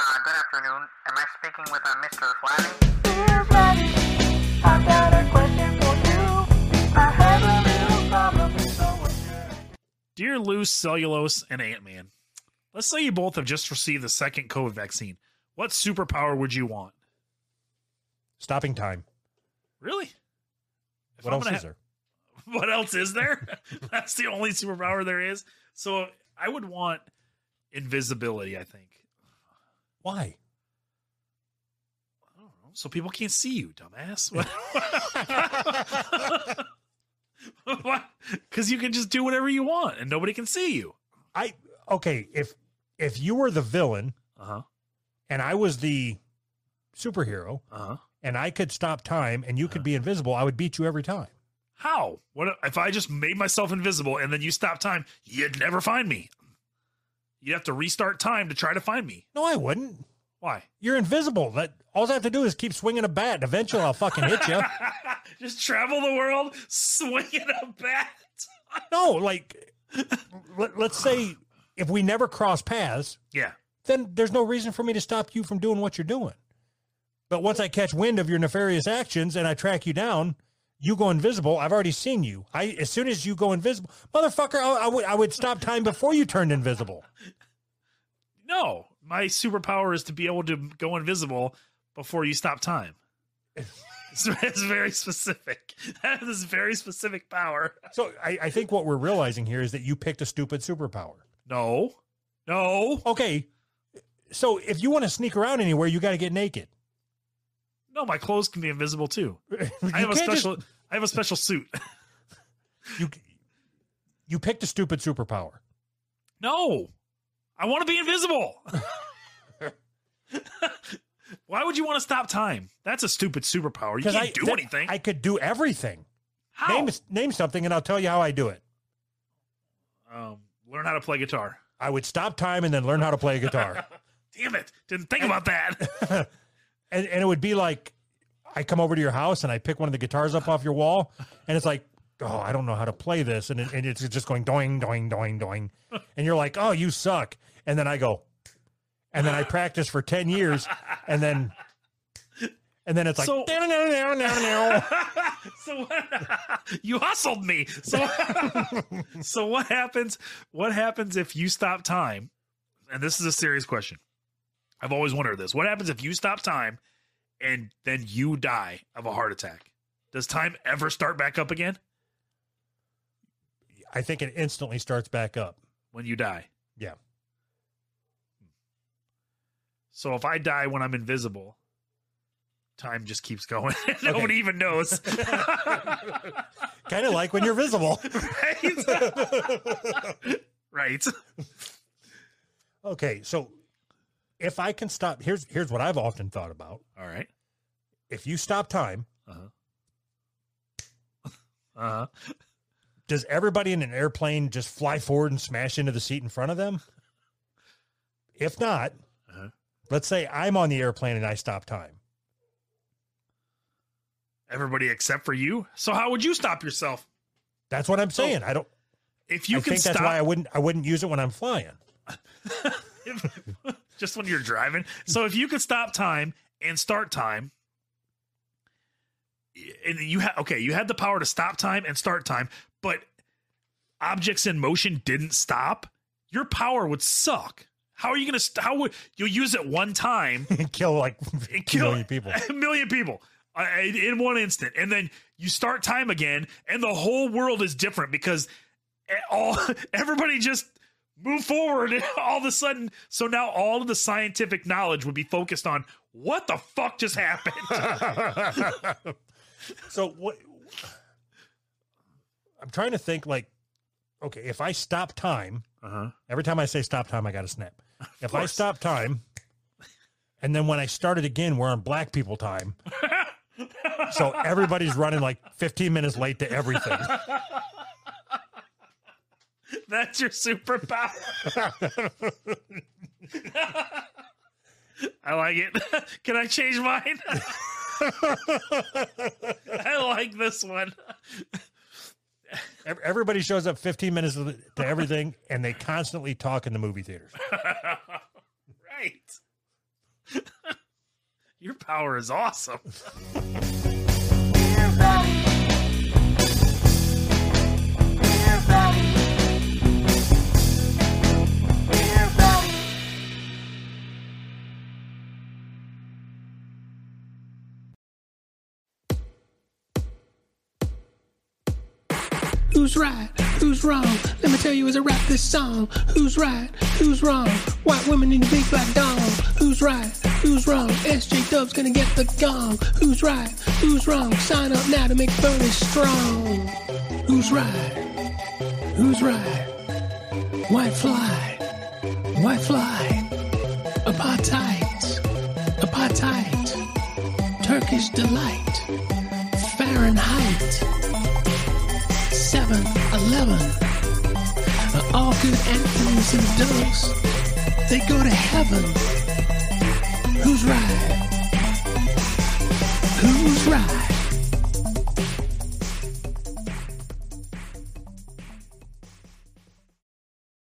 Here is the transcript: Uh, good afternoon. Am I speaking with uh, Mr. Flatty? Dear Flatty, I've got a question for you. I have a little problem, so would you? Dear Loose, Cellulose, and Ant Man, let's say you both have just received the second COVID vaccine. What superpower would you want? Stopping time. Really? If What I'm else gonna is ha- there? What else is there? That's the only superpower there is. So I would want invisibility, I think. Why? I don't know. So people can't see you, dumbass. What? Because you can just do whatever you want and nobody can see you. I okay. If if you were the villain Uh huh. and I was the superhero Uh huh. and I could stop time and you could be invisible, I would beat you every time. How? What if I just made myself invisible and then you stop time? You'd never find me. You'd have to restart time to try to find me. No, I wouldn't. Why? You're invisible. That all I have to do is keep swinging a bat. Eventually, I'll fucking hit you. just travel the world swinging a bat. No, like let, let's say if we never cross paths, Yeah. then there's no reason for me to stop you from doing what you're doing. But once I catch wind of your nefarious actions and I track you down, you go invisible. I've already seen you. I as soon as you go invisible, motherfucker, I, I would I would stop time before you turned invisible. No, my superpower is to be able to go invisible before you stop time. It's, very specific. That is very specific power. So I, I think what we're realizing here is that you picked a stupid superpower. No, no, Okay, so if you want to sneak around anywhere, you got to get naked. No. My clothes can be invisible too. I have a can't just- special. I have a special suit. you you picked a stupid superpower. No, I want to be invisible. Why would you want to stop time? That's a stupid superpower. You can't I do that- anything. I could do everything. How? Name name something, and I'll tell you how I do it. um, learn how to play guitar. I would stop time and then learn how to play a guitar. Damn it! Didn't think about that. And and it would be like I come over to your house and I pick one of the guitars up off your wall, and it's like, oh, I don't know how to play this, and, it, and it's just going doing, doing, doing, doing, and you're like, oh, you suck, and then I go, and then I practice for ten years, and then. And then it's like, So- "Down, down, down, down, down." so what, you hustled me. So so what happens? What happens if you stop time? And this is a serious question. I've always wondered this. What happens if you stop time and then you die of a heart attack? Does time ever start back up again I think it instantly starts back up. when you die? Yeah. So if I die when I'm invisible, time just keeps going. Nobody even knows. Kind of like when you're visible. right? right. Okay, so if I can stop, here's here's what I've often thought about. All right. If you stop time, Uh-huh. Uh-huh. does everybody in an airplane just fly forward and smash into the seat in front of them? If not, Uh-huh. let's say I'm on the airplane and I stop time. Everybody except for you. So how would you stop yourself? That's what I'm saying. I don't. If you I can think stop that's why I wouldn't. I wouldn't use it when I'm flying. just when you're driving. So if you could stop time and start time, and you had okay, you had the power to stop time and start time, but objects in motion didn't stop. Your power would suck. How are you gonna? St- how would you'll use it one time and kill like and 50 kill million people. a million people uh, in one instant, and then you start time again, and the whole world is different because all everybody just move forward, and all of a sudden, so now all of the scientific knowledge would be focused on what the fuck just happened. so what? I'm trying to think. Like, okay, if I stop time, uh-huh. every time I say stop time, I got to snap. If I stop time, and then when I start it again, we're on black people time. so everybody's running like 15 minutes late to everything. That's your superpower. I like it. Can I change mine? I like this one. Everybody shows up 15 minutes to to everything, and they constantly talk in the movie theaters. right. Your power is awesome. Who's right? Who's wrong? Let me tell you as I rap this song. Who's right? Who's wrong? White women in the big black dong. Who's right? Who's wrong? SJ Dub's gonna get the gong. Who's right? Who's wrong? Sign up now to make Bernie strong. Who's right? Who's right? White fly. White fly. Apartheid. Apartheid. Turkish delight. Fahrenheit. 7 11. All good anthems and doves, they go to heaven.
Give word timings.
Uh, 0.00 0.18
good 0.24 0.34
afternoon. 0.34 0.86
Am 1.06 1.14
I 1.16 1.24
speaking 1.38 1.64
with 1.72 1.82
uh, 1.84 1.94
Mr. 2.02 2.32
Flatty? 2.40 3.02
Dear 3.02 3.44
Flatty, 3.44 4.62
I've 4.64 4.86
got 4.86 5.12
a 5.12 5.28
question 5.30 5.80
for 5.80 5.94
you. 6.08 6.94
I 6.96 7.10
have 7.10 7.42
a 7.42 7.68
little 7.68 8.08
problem, 8.10 8.58
so 8.60 8.98
would 9.02 9.10
you? 9.10 9.76
Dear 10.16 10.38
Loose, 10.38 10.70
Cellulose, 10.72 11.44
and 11.50 11.60
Ant 11.60 11.84
Man, 11.84 12.08
let's 12.74 12.86
say 12.88 13.02
you 13.04 13.12
both 13.12 13.34
have 13.36 13.44
just 13.44 13.70
received 13.70 14.02
the 14.04 14.08
second 14.08 14.48
COVID 14.48 14.72
vaccine. 14.72 15.16
What 15.56 15.70
superpower 15.70 16.36
would 16.36 16.54
you 16.54 16.66
want? 16.66 16.92
Stopping 18.38 18.74
time. 18.74 19.04
Really? 19.80 20.12
If 21.18 21.24
What 21.24 21.34
I'm 21.34 21.38
else 21.38 21.44
gonna 21.44 21.56
is 21.56 21.62
ha- 21.62 21.68
there? 21.68 21.76
What 22.54 22.70
else 22.72 22.94
is 22.94 23.12
there? 23.14 23.46
That's 23.90 24.14
the 24.14 24.28
only 24.28 24.50
superpower 24.50 25.04
there 25.04 25.20
is. 25.20 25.44
So 25.74 26.06
I 26.40 26.48
would 26.48 26.64
want 26.64 27.00
invisibility, 27.72 28.56
I 28.56 28.62
think. 28.64 28.86
Why? 30.02 30.36
I 32.24 32.40
don't 32.40 32.50
know. 32.62 32.70
So 32.74 32.88
people 32.88 33.10
can't 33.10 33.32
see 33.32 33.54
you, 33.54 33.72
dumbass. 33.74 34.32
What? 37.82 38.04
Because 38.32 38.70
you 38.70 38.78
can 38.78 38.92
just 38.92 39.10
do 39.10 39.22
whatever 39.22 39.48
you 39.48 39.62
want 39.62 39.98
and 39.98 40.10
nobody 40.10 40.32
can 40.32 40.46
see 40.46 40.74
you. 40.74 40.94
I 41.34 41.54
okay. 41.88 42.28
If 42.34 42.54
if 42.98 43.20
you 43.20 43.34
were 43.36 43.50
the 43.50 43.62
villain 43.62 44.12
Uh 44.38 44.44
huh. 44.44 44.62
and 45.30 45.40
I 45.40 45.54
was 45.54 45.78
the 45.78 46.16
superhero 46.96 47.60
Uh 47.70 47.78
huh. 47.78 47.96
and 48.22 48.36
I 48.36 48.50
could 48.50 48.72
stop 48.72 49.02
time 49.02 49.44
and 49.46 49.58
you 49.58 49.68
could 49.68 49.84
be 49.84 49.94
invisible, 49.94 50.34
I 50.34 50.42
would 50.42 50.56
beat 50.56 50.78
you 50.78 50.84
every 50.86 51.02
time. 51.02 51.28
How? 51.74 52.20
What 52.32 52.56
if 52.64 52.76
I 52.76 52.90
just 52.90 53.08
made 53.08 53.36
myself 53.36 53.70
invisible 53.70 54.16
and 54.16 54.32
then 54.32 54.42
you 54.42 54.50
stop 54.50 54.80
time? 54.80 55.04
You'd 55.24 55.60
never 55.60 55.80
find 55.80 56.08
me. 56.08 56.30
You'd 57.40 57.54
have 57.54 57.64
to 57.64 57.72
restart 57.72 58.18
time 58.20 58.48
to 58.48 58.54
try 58.54 58.74
to 58.74 58.80
find 58.80 59.06
me. 59.06 59.26
No, 59.34 59.44
I 59.44 59.56
wouldn't. 59.56 60.04
Why? 60.40 60.64
You're 60.80 60.96
invisible. 60.96 61.50
That 61.52 61.74
all 61.94 62.08
I 62.10 62.14
have 62.14 62.22
to 62.22 62.30
do 62.30 62.44
is 62.44 62.54
keep 62.54 62.72
swinging 62.72 63.04
a 63.04 63.08
bat. 63.08 63.42
Eventually, 63.42 63.82
I'll 63.82 63.92
fucking 63.92 64.24
hit 64.24 64.46
you. 64.48 64.60
just 65.40 65.60
travel 65.64 66.00
the 66.00 66.14
world 66.14 66.54
swinging 66.68 67.46
a 67.62 67.66
bat. 67.80 68.08
No, 68.92 69.12
like 69.12 69.72
let, 70.58 70.78
let's 70.78 70.98
say 70.98 71.34
if 71.76 71.88
we 71.88 72.02
never 72.02 72.28
cross 72.28 72.60
paths, 72.60 73.16
Yeah. 73.32 73.52
then 73.86 74.10
there's 74.12 74.30
no 74.30 74.44
reason 74.44 74.72
for 74.72 74.82
me 74.82 74.92
to 74.92 75.00
stop 75.00 75.34
you 75.34 75.42
from 75.42 75.58
doing 75.58 75.80
what 75.80 75.96
you're 75.96 76.04
doing. 76.04 76.34
But 77.30 77.42
once 77.42 77.60
I 77.60 77.68
catch 77.68 77.94
wind 77.94 78.18
of 78.18 78.28
your 78.28 78.38
nefarious 78.38 78.86
actions 78.86 79.36
and 79.36 79.46
I 79.48 79.54
track 79.54 79.86
you 79.86 79.94
down, 79.94 80.36
you 80.80 80.96
go 80.96 81.10
invisible. 81.10 81.58
I've 81.58 81.72
already 81.72 81.90
seen 81.90 82.24
you. 82.24 82.44
I 82.54 82.76
as 82.78 82.90
soon 82.90 83.08
as 83.08 83.26
you 83.26 83.34
go 83.34 83.52
invisible, 83.52 83.90
motherfucker, 84.14 84.56
I, 84.56 84.84
I 84.84 84.88
would 84.88 85.04
I 85.04 85.14
would 85.14 85.32
stop 85.32 85.60
time 85.60 85.82
before 85.82 86.14
you 86.14 86.24
turned 86.24 86.52
invisible. 86.52 87.04
No, 88.50 88.86
my 89.04 89.24
superpower 89.24 89.94
is 89.94 90.04
to 90.04 90.14
be 90.14 90.24
able 90.24 90.42
to 90.44 90.56
go 90.78 90.96
invisible 90.96 91.54
before 91.94 92.24
you 92.24 92.32
stop 92.32 92.60
time. 92.60 92.94
It's, 94.10 94.62
very 94.62 94.90
specific. 94.90 95.74
That 96.02 96.22
is 96.22 96.44
very 96.44 96.74
specific 96.74 97.28
power. 97.28 97.74
So 97.92 98.10
I, 98.24 98.38
I 98.42 98.50
think 98.50 98.72
what 98.72 98.86
we're 98.86 98.96
realizing 98.96 99.44
here 99.44 99.60
is 99.60 99.72
that 99.72 99.82
you 99.82 99.94
picked 99.94 100.22
a 100.22 100.26
stupid 100.26 100.62
superpower. 100.62 101.16
No, 101.48 101.92
no, 102.48 103.02
Okay, 103.04 103.46
so 104.32 104.58
if 104.58 104.82
you 104.82 104.90
want 104.90 105.04
to 105.04 105.10
sneak 105.10 105.36
around 105.36 105.60
anywhere, 105.60 105.88
you 105.88 106.00
got 106.00 106.10
to 106.12 106.18
get 106.18 106.32
naked. 106.32 106.68
No. 107.98 108.06
My 108.06 108.18
clothes 108.18 108.48
can 108.48 108.62
be 108.62 108.68
invisible 108.68 109.08
too. 109.08 109.38
I 109.52 109.64
have 110.00 110.10
a 110.10 110.14
can't 110.14 110.14
just- 110.14 110.24
special. 110.24 110.56
I 110.90 110.94
have 110.94 111.02
a 111.02 111.08
special 111.08 111.36
suit. 111.36 111.66
you 112.98 113.08
you 114.26 114.38
picked 114.38 114.62
a 114.62 114.66
stupid 114.66 115.00
superpower. 115.00 115.52
No, 116.40 116.88
I 117.58 117.66
want 117.66 117.86
to 117.86 117.92
be 117.92 117.98
invisible. 117.98 118.54
Why 121.46 121.62
would 121.64 121.76
you 121.76 121.84
want 121.84 121.96
to 121.96 122.00
stop 122.00 122.28
time? 122.28 122.70
That's 122.84 123.02
a 123.02 123.08
stupid 123.08 123.42
superpower. 123.42 123.98
You 123.98 124.04
can't 124.04 124.16
I 124.16 124.30
do 124.30 124.44
that- 124.46 124.52
anything. 124.52 124.88
I 124.88 124.98
could 124.98 125.20
do 125.20 125.38
everything. 125.38 126.04
How? 126.52 126.74
Name 126.80 126.88
name 127.10 127.32
something, 127.32 127.64
and 127.64 127.72
I'll 127.72 127.82
tell 127.82 128.00
you 128.00 128.08
how 128.08 128.20
I 128.20 128.30
do 128.30 128.48
it. 128.48 128.62
um, 130.12 130.38
learn 130.70 130.84
how 130.86 130.92
to 130.94 131.00
play 131.00 131.18
guitar. 131.18 131.58
I 131.80 131.90
would 131.90 132.04
stop 132.04 132.36
time 132.36 132.64
and 132.64 132.72
then 132.74 132.84
learn 132.84 133.00
how 133.00 133.10
to 133.12 133.18
play 133.18 133.36
a 133.36 133.40
guitar. 133.40 133.86
Damn 134.36 134.54
it! 134.56 134.72
Didn't 134.88 135.08
think 135.10 135.22
about 135.24 135.44
that. 135.44 136.28
And 136.90 137.06
and 137.06 137.22
it 137.22 137.26
would 137.26 137.40
be 137.40 137.54
like 137.54 137.92
I 138.56 138.62
come 138.62 138.80
over 138.80 138.94
to 138.94 139.00
your 139.00 139.10
house 139.10 139.44
and 139.44 139.52
I 139.52 139.58
pick 139.58 139.78
one 139.78 139.88
of 139.88 139.92
the 139.92 139.98
guitars 139.98 140.34
up 140.34 140.48
off 140.48 140.64
your 140.64 140.72
wall, 140.72 141.12
and 141.46 141.56
it's 141.56 141.66
like, 141.66 141.86
oh, 142.20 142.38
I 142.38 142.52
don't 142.52 142.66
know 142.66 142.74
how 142.74 142.84
to 142.86 142.92
play 142.92 143.22
this, 143.22 143.50
and, 143.50 143.60
it, 143.60 143.72
and 143.72 143.86
it's 143.86 144.06
just 144.08 144.26
going 144.26 144.44
doing, 144.44 144.80
doing, 144.80 145.08
doing, 145.08 145.38
doing, 145.38 145.70
and 146.16 146.26
you're 146.26 146.36
like, 146.36 146.56
oh, 146.58 146.72
you 146.72 146.90
suck, 146.90 147.36
and 147.66 147.78
then 147.78 147.86
I 147.86 147.96
go, 147.98 148.22
and 149.12 149.26
then 149.26 149.34
I 149.34 149.42
practice 149.44 149.88
for 149.88 150.02
ten 150.02 150.28
years, 150.28 150.66
and 151.06 151.22
then. 151.22 151.52
And 152.86 152.96
then 152.96 153.06
it's 153.06 153.18
like, 153.18 153.26
So- 153.26 153.44
"Down, 153.44 153.68
down, 153.68 153.90
down, 153.90 154.18
down, 154.18 154.42
down." 154.42 154.82
so 155.62 155.84
what, 155.84 156.70
you 156.82 156.98
hustled 156.98 157.44
me. 157.44 157.66
So 157.66 158.08
so 159.20 159.44
what 159.44 159.66
happens? 159.66 160.16
What 160.52 160.72
happens 160.72 161.14
if 161.18 161.36
you 161.36 161.50
stop 161.50 161.82
time? 161.82 162.30
And 162.90 163.02
this 163.02 163.20
is 163.20 163.26
a 163.26 163.32
serious 163.32 163.66
question. 163.66 163.98
I've 164.80 164.92
always 164.92 165.12
wondered 165.14 165.38
this. 165.38 165.54
What 165.54 165.66
happens 165.66 165.90
if 165.90 166.02
you 166.02 166.14
stop 166.14 166.40
time 166.40 166.78
and 167.40 167.70
then 167.84 168.04
you 168.06 168.36
die 168.36 168.80
of 168.94 169.06
a 169.06 169.12
heart 169.12 169.32
attack? 169.32 169.70
Does 170.12 170.26
time 170.26 170.56
ever 170.64 170.90
start 170.90 171.18
back 171.18 171.38
up 171.38 171.50
again 171.50 171.78
I 173.92 174.02
think 174.02 174.22
it 174.22 174.32
instantly 174.36 174.78
starts 174.78 175.08
back 175.08 175.36
up. 175.36 175.56
when 175.90 176.06
you 176.06 176.16
die? 176.16 176.46
Yeah. 176.76 176.94
So 179.90 180.14
if 180.14 180.24
I 180.24 180.38
die 180.38 180.66
when 180.68 180.82
I'm 180.82 180.94
invisible, 180.94 181.56
time 182.76 183.04
just 183.04 183.22
keeps 183.22 183.46
going. 183.46 183.74
Nobody 184.02 184.36
even 184.36 184.58
knows. 184.58 184.98
Kind 186.88 187.06
of 187.06 187.12
like 187.12 187.32
when 187.32 187.42
you're 187.44 187.54
visible. 187.54 188.00
right? 188.04 188.76
right. 190.70 191.06
Okay, 192.84 193.20
so 193.24 193.50
if 194.40 194.58
I 194.58 194.72
can 194.72 194.88
stop, 194.88 195.22
here's 195.22 195.44
here's 195.50 195.70
what 195.70 195.80
I've 195.80 195.98
often 195.98 196.30
thought 196.30 196.50
about. 196.50 196.80
All 196.98 197.06
right. 197.06 197.28
If 198.10 198.26
you 198.26 198.36
stop 198.36 198.68
time, 198.68 199.06
Uh-huh. 199.26 199.48
Uh-huh. 201.76 202.06
does 203.06 203.24
everybody 203.28 203.72
in 203.72 203.82
an 203.82 203.92
airplane 203.94 204.50
just 204.50 204.68
fly 204.76 204.98
forward 204.98 205.30
and 205.30 205.40
smash 205.40 205.78
into 205.78 205.92
the 205.92 206.00
seat 206.00 206.22
in 206.22 206.28
front 206.28 206.50
of 206.50 206.56
them? 206.56 206.80
If 208.34 208.58
not, 208.60 208.92
Uh-huh. 209.28 209.48
let's 209.90 210.06
say 210.08 210.26
I'm 210.26 210.56
on 210.56 210.68
the 210.70 210.80
airplane 210.80 211.16
and 211.16 211.26
I 211.26 211.34
stop 211.34 211.64
time. 211.64 212.00
Everybody 214.50 214.88
except 214.88 215.24
for 215.26 215.34
you. 215.34 215.66
So 215.74 215.92
how 215.92 216.10
would 216.10 216.24
you 216.24 216.32
stop 216.34 216.64
yourself? 216.64 217.06
That's 217.70 217.88
what 217.88 218.00
I'm 218.00 218.10
saying. 218.10 218.42
I 218.42 218.54
don't. 218.54 218.66
If 219.28 219.50
you 219.50 219.58
I 219.58 219.60
can 219.60 219.70
think 219.72 219.80
stop 219.82 219.92
that's 219.94 220.04
why 220.04 220.16
I 220.16 220.22
wouldn't. 220.22 220.46
I 220.54 220.58
wouldn't 220.58 220.86
use 220.86 221.02
it 221.02 221.10
when 221.10 221.20
I'm 221.20 221.28
flying. 221.28 221.68
just 223.98 224.16
when 224.16 224.26
you're 224.26 224.38
driving. 224.38 224.84
So 225.06 225.24
if 225.24 225.34
you 225.34 225.48
could 225.48 225.60
stop 225.60 225.92
time 225.92 226.34
and 226.62 226.78
start 226.78 227.10
time, 227.10 227.50
and 229.86 229.98
you 229.98 230.20
had 230.20 230.32
okay, 230.38 230.58
you 230.58 230.72
had 230.72 230.88
the 230.88 230.94
power 230.94 231.18
to 231.18 231.26
stop 231.26 231.56
time 231.56 231.84
and 231.86 231.96
start 231.96 232.24
time, 232.24 232.48
but 232.82 233.00
objects 234.00 234.46
in 234.46 234.58
motion 234.58 235.02
didn't 235.04 235.34
stop. 235.34 235.86
Your 236.30 236.44
power 236.44 236.86
would 236.86 237.02
suck. 237.02 237.66
How 237.94 238.10
are 238.10 238.16
you 238.16 238.26
gonna? 238.26 238.38
St- 238.38 238.64
how 238.64 238.76
would 238.78 238.92
you'll 239.16 239.28
use 239.28 239.54
it 239.54 239.66
one 239.66 239.92
time 239.92 240.46
and 240.50 240.70
kill 240.72 240.92
like 240.92 241.16
and 241.32 241.42
50 241.42 241.60
kill 241.62 241.88
million 241.90 242.06
people. 242.06 242.32
a 242.48 242.52
million 242.52 242.88
people 242.88 243.22
uh, 243.56 243.66
in 243.80 244.18
one 244.18 244.38
instant, 244.38 244.72
and 244.78 244.90
then 244.90 245.10
you 245.36 245.48
start 245.48 245.82
time 245.82 246.10
again, 246.10 246.46
and 246.68 246.82
the 246.82 246.94
whole 246.94 247.28
world 247.28 247.62
is 247.62 247.74
different 247.74 248.12
because 248.12 248.46
all 249.30 249.58
everybody 249.92 250.38
just 250.38 250.66
move 251.22 251.44
forward, 251.44 251.92
and 251.94 252.02
all 252.20 252.38
of 252.38 252.44
a 252.44 252.52
sudden, 252.52 252.90
so 253.08 253.26
now 253.26 253.50
all 253.50 253.80
of 253.80 253.88
the 253.88 253.94
scientific 253.94 254.66
knowledge 254.66 255.04
would 255.04 255.14
be 255.14 255.24
focused 255.24 255.66
on 255.66 255.84
what 256.12 256.46
the 256.46 256.56
fuck 256.56 256.98
just 256.98 257.16
happened. 257.16 257.54
so 259.88 260.08
what? 260.10 260.38
I'm 262.60 262.70
trying 262.70 262.92
to 262.92 262.98
think. 262.98 263.26
Like, 263.26 263.46
okay, 264.22 264.42
if 264.42 264.60
I 264.60 264.72
stop 264.72 265.12
time, 265.12 265.64
uh-huh. 265.82 266.10
every 266.28 266.42
time 266.42 266.58
I 266.58 266.66
say 266.66 266.82
stop 266.82 267.08
time, 267.08 267.26
I 267.26 267.32
got 267.32 267.42
to 267.42 267.48
snap. 267.48 267.74
If 268.20 268.34
I 268.34 268.46
stop 268.46 268.78
time, 268.78 269.22
and 270.42 270.54
then 270.54 270.66
when 270.66 270.78
I 270.78 270.86
start 270.86 271.18
it 271.18 271.24
again, 271.24 271.56
we're 271.56 271.68
on 271.68 271.80
black 271.80 272.12
people 272.12 272.36
time. 272.36 272.74
so 274.12 274.30
everybody's 274.44 274.96
running 274.96 275.20
like 275.20 275.38
15 275.54 275.92
minutes 275.92 276.16
late 276.16 276.38
to 276.38 276.50
everything. 276.50 276.98
That's 279.88 280.20
your 280.20 280.30
superpower. 280.30 281.10
I 285.24 285.34
like 285.34 285.56
it. 285.56 285.72
Can 286.24 286.36
I 286.36 286.46
change 286.46 286.78
mine? 286.78 287.18
I 289.80 290.02
like 290.02 290.36
this 290.36 290.62
one. 290.62 290.92
Everybody 293.04 293.40
shows 293.40 293.66
up 293.66 293.78
15 293.78 294.14
minutes 294.14 294.34
to 294.34 294.56
to 294.76 294.86
everything, 294.86 295.34
and 295.50 295.64
they 295.64 295.72
constantly 295.72 296.34
talk 296.34 296.66
in 296.66 296.72
the 296.72 296.78
movie 296.78 297.02
theaters. 297.02 297.32
right. 297.52 299.12
Your 301.60 301.74
power 301.74 302.16
is 302.16 302.30
awesome. 302.30 302.78
Who's 322.78 322.96
right? 322.96 323.28
Who's 323.58 323.82
wrong? 323.82 324.06
Let 324.40 324.52
me 324.52 324.56
tell 324.58 324.72
you 324.72 324.86
as 324.86 324.96
I 324.96 325.00
rap 325.00 325.20
this 325.26 325.42
song. 325.42 325.88
Who's 326.14 326.38
right? 326.38 326.70
Who's 326.98 327.24
wrong? 327.24 327.48
White 327.82 328.06
women 328.06 328.32
in 328.32 328.40
the 328.40 328.46
big 328.46 328.70
black 328.70 328.86
dong. 328.94 329.18
Who's 329.58 329.82
right? 329.82 330.06
Who's 330.42 330.68
wrong? 330.68 330.88
SJ 330.88 331.50
Dub's 331.50 331.72
gonna 331.72 331.90
get 331.90 332.06
the 332.14 332.22
gong. 332.38 332.78
Who's 333.00 333.20
right? 333.20 333.50
Who's 333.80 334.06
wrong? 334.06 334.32
Sign 334.36 334.70
up 334.70 334.88
now 334.88 335.08
to 335.08 335.16
make 335.16 335.28
Bernie 335.42 335.64
strong. 335.64 336.68
Who's 337.26 337.50
right? 337.50 337.92
Who's 338.94 339.20
right? 339.22 339.66
White 340.70 340.92
fly. 340.92 341.58
White 342.36 342.60
fly. 342.60 343.28
Apartheid. 344.06 345.20
Apartheid. 345.80 347.64
Turkish 347.64 348.08
delight. 348.10 348.76
Fahrenheit. 349.76 351.07
7 352.68 352.84
11. 353.30 353.54
All 355.14 355.32
good 355.40 355.58
anthems 355.68 356.34
and 356.34 356.58
doves, 356.58 357.08
they 357.88 358.00
go 358.00 358.22
to 358.22 358.28
heaven. 358.28 359.17